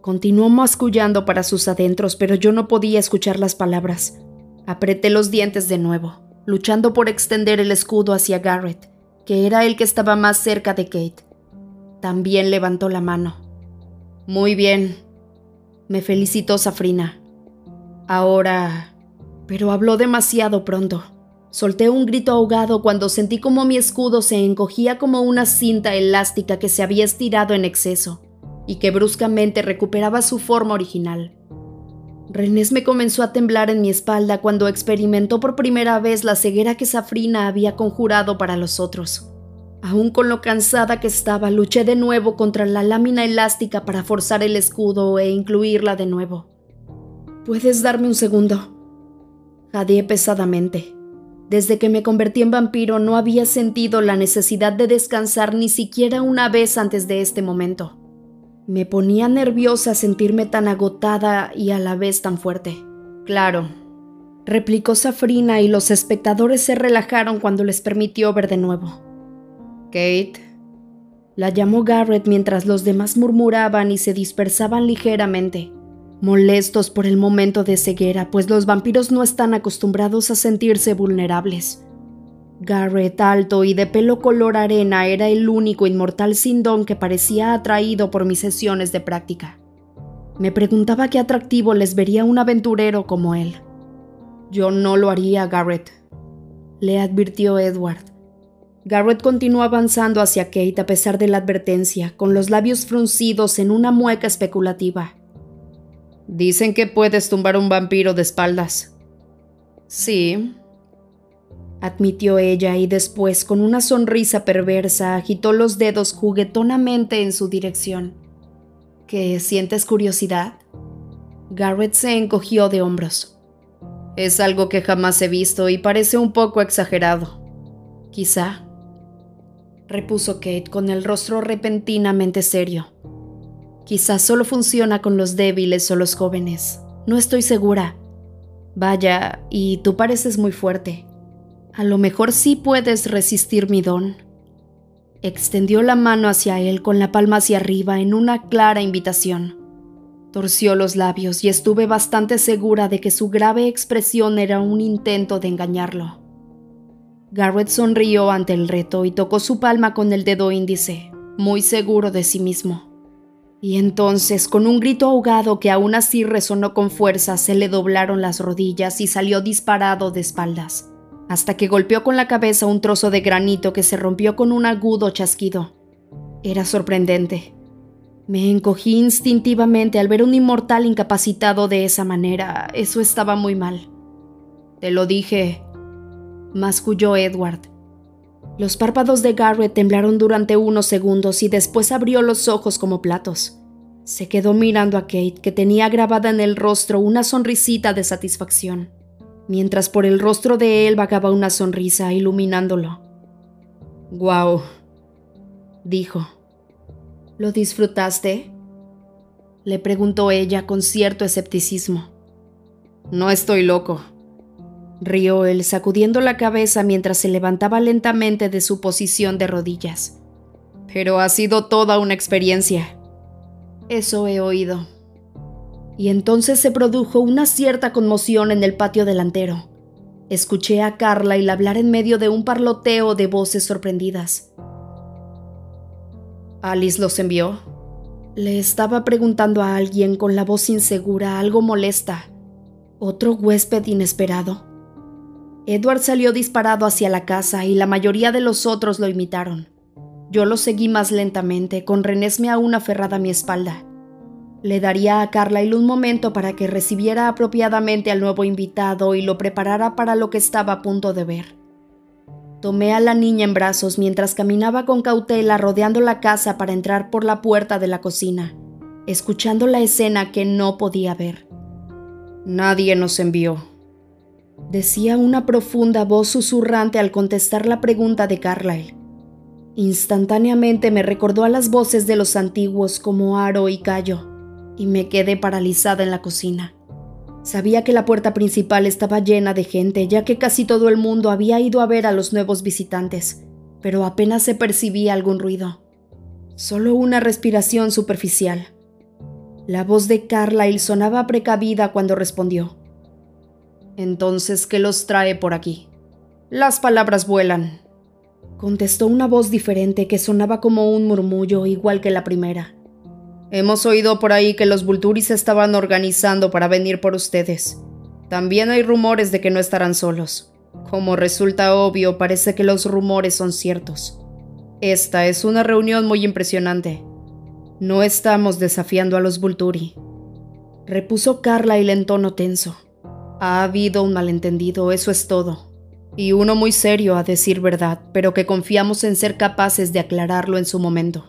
[0.00, 4.18] Continuó mascullando para sus adentros, pero yo no podía escuchar las palabras.
[4.66, 8.92] Apreté los dientes de nuevo, luchando por extender el escudo hacia Garrett
[9.24, 11.24] que era el que estaba más cerca de Kate.
[12.00, 13.36] También levantó la mano.
[14.26, 14.96] Muy bien,
[15.88, 17.20] me felicitó Safrina.
[18.08, 18.88] Ahora...
[19.46, 21.02] Pero habló demasiado pronto.
[21.52, 26.58] Solté un grito ahogado cuando sentí como mi escudo se encogía como una cinta elástica
[26.58, 28.22] que se había estirado en exceso
[28.66, 31.36] y que bruscamente recuperaba su forma original.
[32.30, 36.76] Renés me comenzó a temblar en mi espalda cuando experimentó por primera vez la ceguera
[36.76, 39.28] que Safrina había conjurado para los otros.
[39.82, 44.42] Aún con lo cansada que estaba, luché de nuevo contra la lámina elástica para forzar
[44.42, 46.46] el escudo e incluirla de nuevo.
[47.44, 48.74] ¿Puedes darme un segundo?
[49.70, 51.01] Jadeé pesadamente.
[51.52, 56.22] Desde que me convertí en vampiro no había sentido la necesidad de descansar ni siquiera
[56.22, 57.98] una vez antes de este momento.
[58.66, 62.82] Me ponía nerviosa sentirme tan agotada y a la vez tan fuerte.
[63.26, 63.68] Claro,
[64.46, 69.02] replicó Safrina y los espectadores se relajaron cuando les permitió ver de nuevo.
[69.88, 70.32] Kate.
[71.36, 75.70] La llamó Garrett mientras los demás murmuraban y se dispersaban ligeramente,
[76.22, 81.84] molestos por el momento de ceguera, pues los vampiros no están acostumbrados a sentirse vulnerables.
[82.60, 87.54] Garrett, alto y de pelo color arena, era el único inmortal sin don que parecía
[87.54, 89.58] atraído por mis sesiones de práctica.
[90.38, 93.56] Me preguntaba qué atractivo les vería un aventurero como él.
[94.52, 95.90] Yo no lo haría, Garrett,
[96.78, 98.04] le advirtió Edward.
[98.84, 103.72] Garrett continuó avanzando hacia Kate a pesar de la advertencia, con los labios fruncidos en
[103.72, 105.16] una mueca especulativa.
[106.34, 108.96] Dicen que puedes tumbar un vampiro de espaldas.
[109.86, 110.54] Sí,
[111.82, 118.14] admitió ella y después, con una sonrisa perversa, agitó los dedos juguetonamente en su dirección.
[119.06, 120.54] ¿Qué sientes curiosidad?
[121.50, 123.38] Garrett se encogió de hombros.
[124.16, 127.42] Es algo que jamás he visto y parece un poco exagerado.
[128.10, 128.66] Quizá,
[129.86, 132.86] repuso Kate con el rostro repentinamente serio.
[133.84, 136.80] Quizás solo funciona con los débiles o los jóvenes.
[137.06, 137.96] No estoy segura.
[138.74, 141.06] Vaya, y tú pareces muy fuerte.
[141.74, 144.16] A lo mejor sí puedes resistir mi don.
[145.22, 149.56] Extendió la mano hacia él con la palma hacia arriba en una clara invitación.
[150.32, 155.38] Torció los labios y estuve bastante segura de que su grave expresión era un intento
[155.40, 156.20] de engañarlo.
[157.30, 162.10] Garrett sonrió ante el reto y tocó su palma con el dedo índice, muy seguro
[162.10, 162.91] de sí mismo.
[163.64, 168.20] Y entonces, con un grito ahogado que aún así resonó con fuerza, se le doblaron
[168.20, 170.90] las rodillas y salió disparado de espaldas,
[171.28, 174.66] hasta que golpeó con la cabeza un trozo de granito que se rompió con un
[174.66, 175.76] agudo chasquido.
[176.42, 177.54] Era sorprendente.
[178.26, 182.66] Me encogí instintivamente al ver un inmortal incapacitado de esa manera.
[182.74, 183.88] Eso estaba muy mal.
[184.80, 185.62] Te lo dije,
[186.52, 187.71] masculló Edward.
[188.58, 193.58] Los párpados de Garrett temblaron durante unos segundos y después abrió los ojos como platos.
[194.04, 198.90] Se quedó mirando a Kate, que tenía grabada en el rostro una sonrisita de satisfacción,
[199.48, 203.00] mientras por el rostro de él vagaba una sonrisa iluminándolo.
[204.10, 204.60] ¡Guau!
[205.84, 206.28] dijo.
[207.38, 208.50] ¿Lo disfrutaste?
[209.64, 212.08] le preguntó ella con cierto escepticismo.
[213.10, 214.00] No estoy loco,
[215.02, 220.18] rió él sacudiendo la cabeza mientras se levantaba lentamente de su posición de rodillas.
[220.92, 222.96] Pero ha sido toda una experiencia.
[223.88, 224.86] Eso he oído.
[225.98, 229.68] Y entonces se produjo una cierta conmoción en el patio delantero.
[230.30, 234.52] Escuché a Carla y hablar en medio de un parloteo de voces sorprendidas.
[236.62, 237.60] ¿Alice los envió?
[238.34, 242.30] Le estaba preguntando a alguien con la voz insegura, algo molesta.
[242.98, 244.71] ¿Otro huésped inesperado?
[245.66, 249.68] Edward salió disparado hacia la casa y la mayoría de los otros lo imitaron.
[250.30, 253.84] Yo lo seguí más lentamente, con Renesme aún aferrada a mi espalda.
[254.62, 259.38] Le daría a Carlyle un momento para que recibiera apropiadamente al nuevo invitado y lo
[259.38, 261.56] preparara para lo que estaba a punto de ver.
[262.60, 267.10] Tomé a la niña en brazos mientras caminaba con cautela rodeando la casa para entrar
[267.10, 268.54] por la puerta de la cocina,
[269.06, 271.48] escuchando la escena que no podía ver.
[272.46, 273.71] Nadie nos envió,
[274.70, 278.96] decía una profunda voz susurrante al contestar la pregunta de Carlyle.
[279.74, 284.28] Instantáneamente me recordó a las voces de los antiguos como Aro y Cayo,
[284.76, 286.74] y me quedé paralizada en la cocina.
[287.42, 291.30] Sabía que la puerta principal estaba llena de gente, ya que casi todo el mundo
[291.30, 293.44] había ido a ver a los nuevos visitantes,
[293.80, 295.82] pero apenas se percibía algún ruido.
[296.54, 298.68] Solo una respiración superficial.
[299.66, 302.76] La voz de Carlyle sonaba precavida cuando respondió.
[303.96, 305.88] Entonces, ¿qué los trae por aquí?
[306.50, 307.80] Las palabras vuelan,
[308.56, 312.74] contestó una voz diferente que sonaba como un murmullo igual que la primera.
[313.50, 317.78] Hemos oído por ahí que los Vulturis estaban organizando para venir por ustedes.
[318.30, 320.52] También hay rumores de que no estarán solos.
[320.88, 324.18] Como resulta obvio, parece que los rumores son ciertos.
[324.80, 327.02] Esta es una reunión muy impresionante.
[327.78, 329.94] No estamos desafiando a los Vulturi,
[330.86, 332.76] repuso Carla y en tono tenso.
[333.44, 335.72] Ha habido un malentendido, eso es todo.
[336.16, 340.58] Y uno muy serio, a decir verdad, pero que confiamos en ser capaces de aclararlo
[340.58, 341.26] en su momento.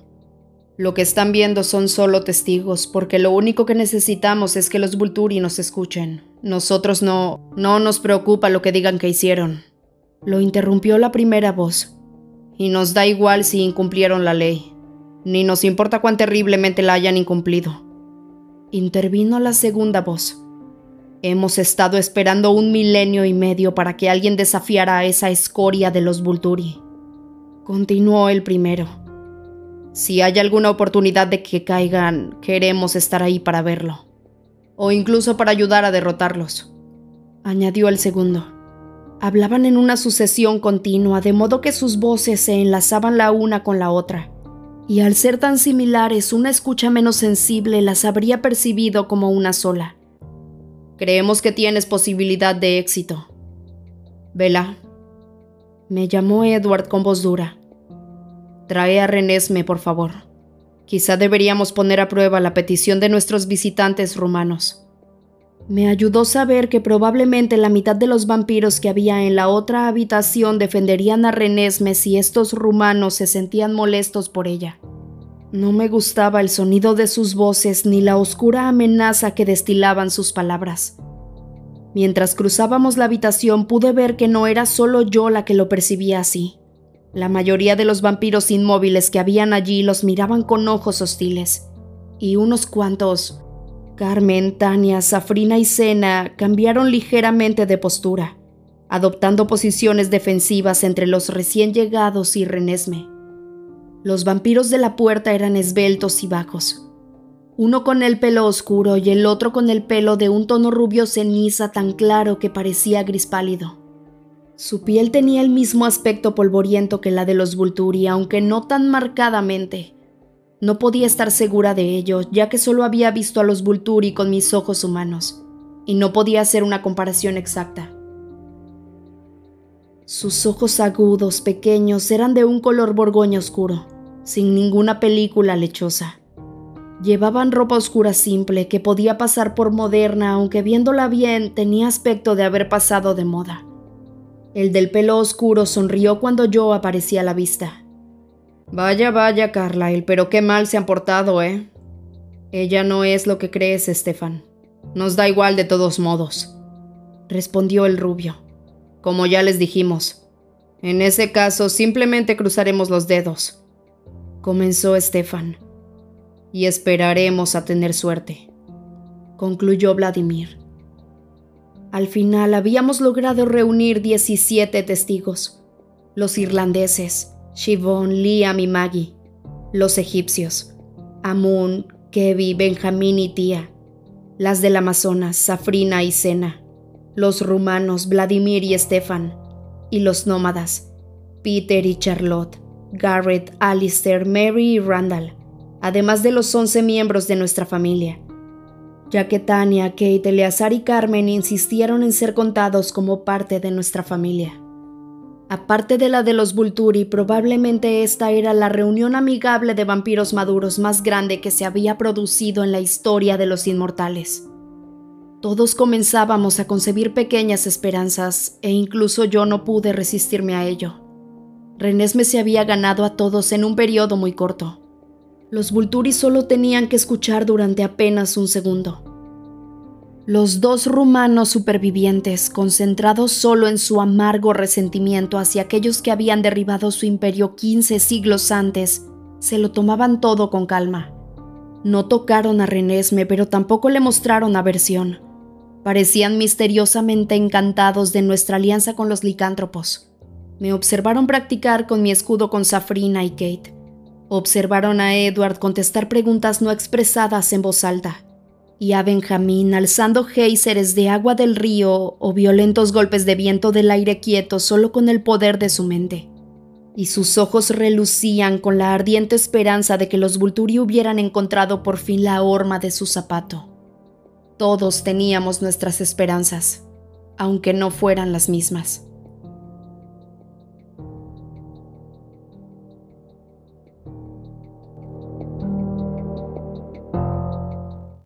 [0.77, 4.95] Lo que están viendo son solo testigos, porque lo único que necesitamos es que los
[4.95, 6.21] Vulturi nos escuchen.
[6.43, 7.49] Nosotros no...
[7.57, 9.63] no nos preocupa lo que digan que hicieron.
[10.23, 11.97] Lo interrumpió la primera voz.
[12.59, 14.71] Y nos da igual si incumplieron la ley.
[15.25, 17.83] Ni nos importa cuán terriblemente la hayan incumplido.
[18.69, 20.42] Intervino la segunda voz.
[21.25, 26.01] Hemos estado esperando un milenio y medio para que alguien desafiara a esa escoria de
[26.01, 26.81] los Vulturi.
[27.63, 28.89] Continuó el primero.
[29.93, 34.05] Si hay alguna oportunidad de que caigan, queremos estar ahí para verlo.
[34.75, 36.73] O incluso para ayudar a derrotarlos.
[37.45, 38.45] Añadió el segundo.
[39.21, 43.79] Hablaban en una sucesión continua, de modo que sus voces se enlazaban la una con
[43.79, 44.29] la otra.
[44.89, 49.95] Y al ser tan similares, una escucha menos sensible las habría percibido como una sola.
[50.97, 53.27] Creemos que tienes posibilidad de éxito.
[54.33, 54.77] Vela.
[55.89, 57.57] Me llamó Edward con voz dura.
[58.67, 60.11] Trae a Renesme, por favor.
[60.85, 64.85] Quizá deberíamos poner a prueba la petición de nuestros visitantes rumanos.
[65.67, 69.87] Me ayudó saber que probablemente la mitad de los vampiros que había en la otra
[69.87, 74.77] habitación defenderían a Renesme si estos rumanos se sentían molestos por ella.
[75.53, 80.33] No me gustaba el sonido de sus voces ni la oscura amenaza que destilaban sus
[80.33, 80.97] palabras.
[81.93, 86.21] Mientras cruzábamos la habitación pude ver que no era solo yo la que lo percibía
[86.21, 86.55] así.
[87.13, 91.67] La mayoría de los vampiros inmóviles que habían allí los miraban con ojos hostiles,
[92.17, 93.39] y unos cuantos,
[93.95, 98.39] Carmen, Tania, Safrina y Sena, cambiaron ligeramente de postura,
[98.89, 103.12] adoptando posiciones defensivas entre los recién llegados y Renesme.
[104.03, 106.89] Los vampiros de la puerta eran esbeltos y bajos,
[107.55, 111.05] uno con el pelo oscuro y el otro con el pelo de un tono rubio
[111.05, 113.77] ceniza tan claro que parecía gris pálido.
[114.55, 118.89] Su piel tenía el mismo aspecto polvoriento que la de los Vulturi, aunque no tan
[118.89, 119.95] marcadamente.
[120.59, 124.29] No podía estar segura de ello, ya que solo había visto a los Vulturi con
[124.29, 125.43] mis ojos humanos,
[125.85, 127.91] y no podía hacer una comparación exacta.
[130.05, 133.85] Sus ojos agudos, pequeños, eran de un color borgoña oscuro,
[134.23, 136.19] sin ninguna película lechosa.
[137.03, 142.43] Llevaban ropa oscura simple que podía pasar por moderna, aunque viéndola bien tenía aspecto de
[142.43, 143.65] haber pasado de moda.
[144.53, 147.83] El del pelo oscuro sonrió cuando yo aparecí a la vista.
[148.71, 151.69] Vaya, vaya, Carlyle, pero qué mal se han portado, ¿eh?
[152.51, 154.43] Ella no es lo que crees, Stefan.
[154.95, 156.55] Nos da igual de todos modos,
[157.27, 158.37] respondió el rubio.
[159.01, 160.27] Como ya les dijimos.
[160.81, 163.62] En ese caso, simplemente cruzaremos los dedos,
[164.43, 165.57] comenzó Stefan.
[166.51, 168.51] Y esperaremos a tener suerte,
[169.37, 170.59] concluyó Vladimir.
[171.91, 175.63] Al final habíamos logrado reunir 17 testigos.
[176.13, 179.15] Los irlandeses, Shivon, Liam y Maggie.
[179.71, 180.75] Los egipcios,
[181.23, 183.71] Amun, Kevi, Benjamín y Tía.
[184.37, 186.61] Las del Amazonas, Safrina y Sena.
[187.15, 189.35] Los rumanos, Vladimir y Stefan.
[189.89, 190.91] Y los nómadas,
[191.43, 192.62] Peter y Charlotte,
[192.93, 195.33] Garrett, Alistair, Mary y Randall.
[195.81, 198.19] Además de los 11 miembros de nuestra familia
[199.13, 204.01] ya que Tania, Kate, Eleazar y Carmen insistieron en ser contados como parte de nuestra
[204.01, 204.59] familia.
[205.49, 210.79] Aparte de la de los Vulturi, probablemente esta era la reunión amigable de vampiros maduros
[210.79, 214.49] más grande que se había producido en la historia de los inmortales.
[215.41, 221.02] Todos comenzábamos a concebir pequeñas esperanzas e incluso yo no pude resistirme a ello.
[221.83, 224.79] Renesme se había ganado a todos en un periodo muy corto.
[225.51, 229.03] Los Vulturi solo tenían que escuchar durante apenas un segundo.
[230.25, 236.89] Los dos rumanos supervivientes, concentrados solo en su amargo resentimiento hacia aquellos que habían derribado
[236.89, 239.05] su imperio 15 siglos antes,
[239.39, 241.11] se lo tomaban todo con calma.
[241.83, 245.19] No tocaron a Renesme, pero tampoco le mostraron aversión.
[245.83, 250.12] Parecían misteriosamente encantados de nuestra alianza con los licántropos.
[250.63, 253.75] Me observaron practicar con mi escudo con Safrina y Kate.
[254.29, 258.23] Observaron a Edward contestar preguntas no expresadas en voz alta,
[258.79, 263.91] y a Benjamín alzando géiseres de agua del río o violentos golpes de viento del
[263.91, 266.29] aire quieto solo con el poder de su mente.
[266.95, 271.97] Y sus ojos relucían con la ardiente esperanza de que los Vulturi hubieran encontrado por
[271.97, 273.67] fin la horma de su zapato.
[274.57, 276.85] Todos teníamos nuestras esperanzas,
[277.37, 279.07] aunque no fueran las mismas.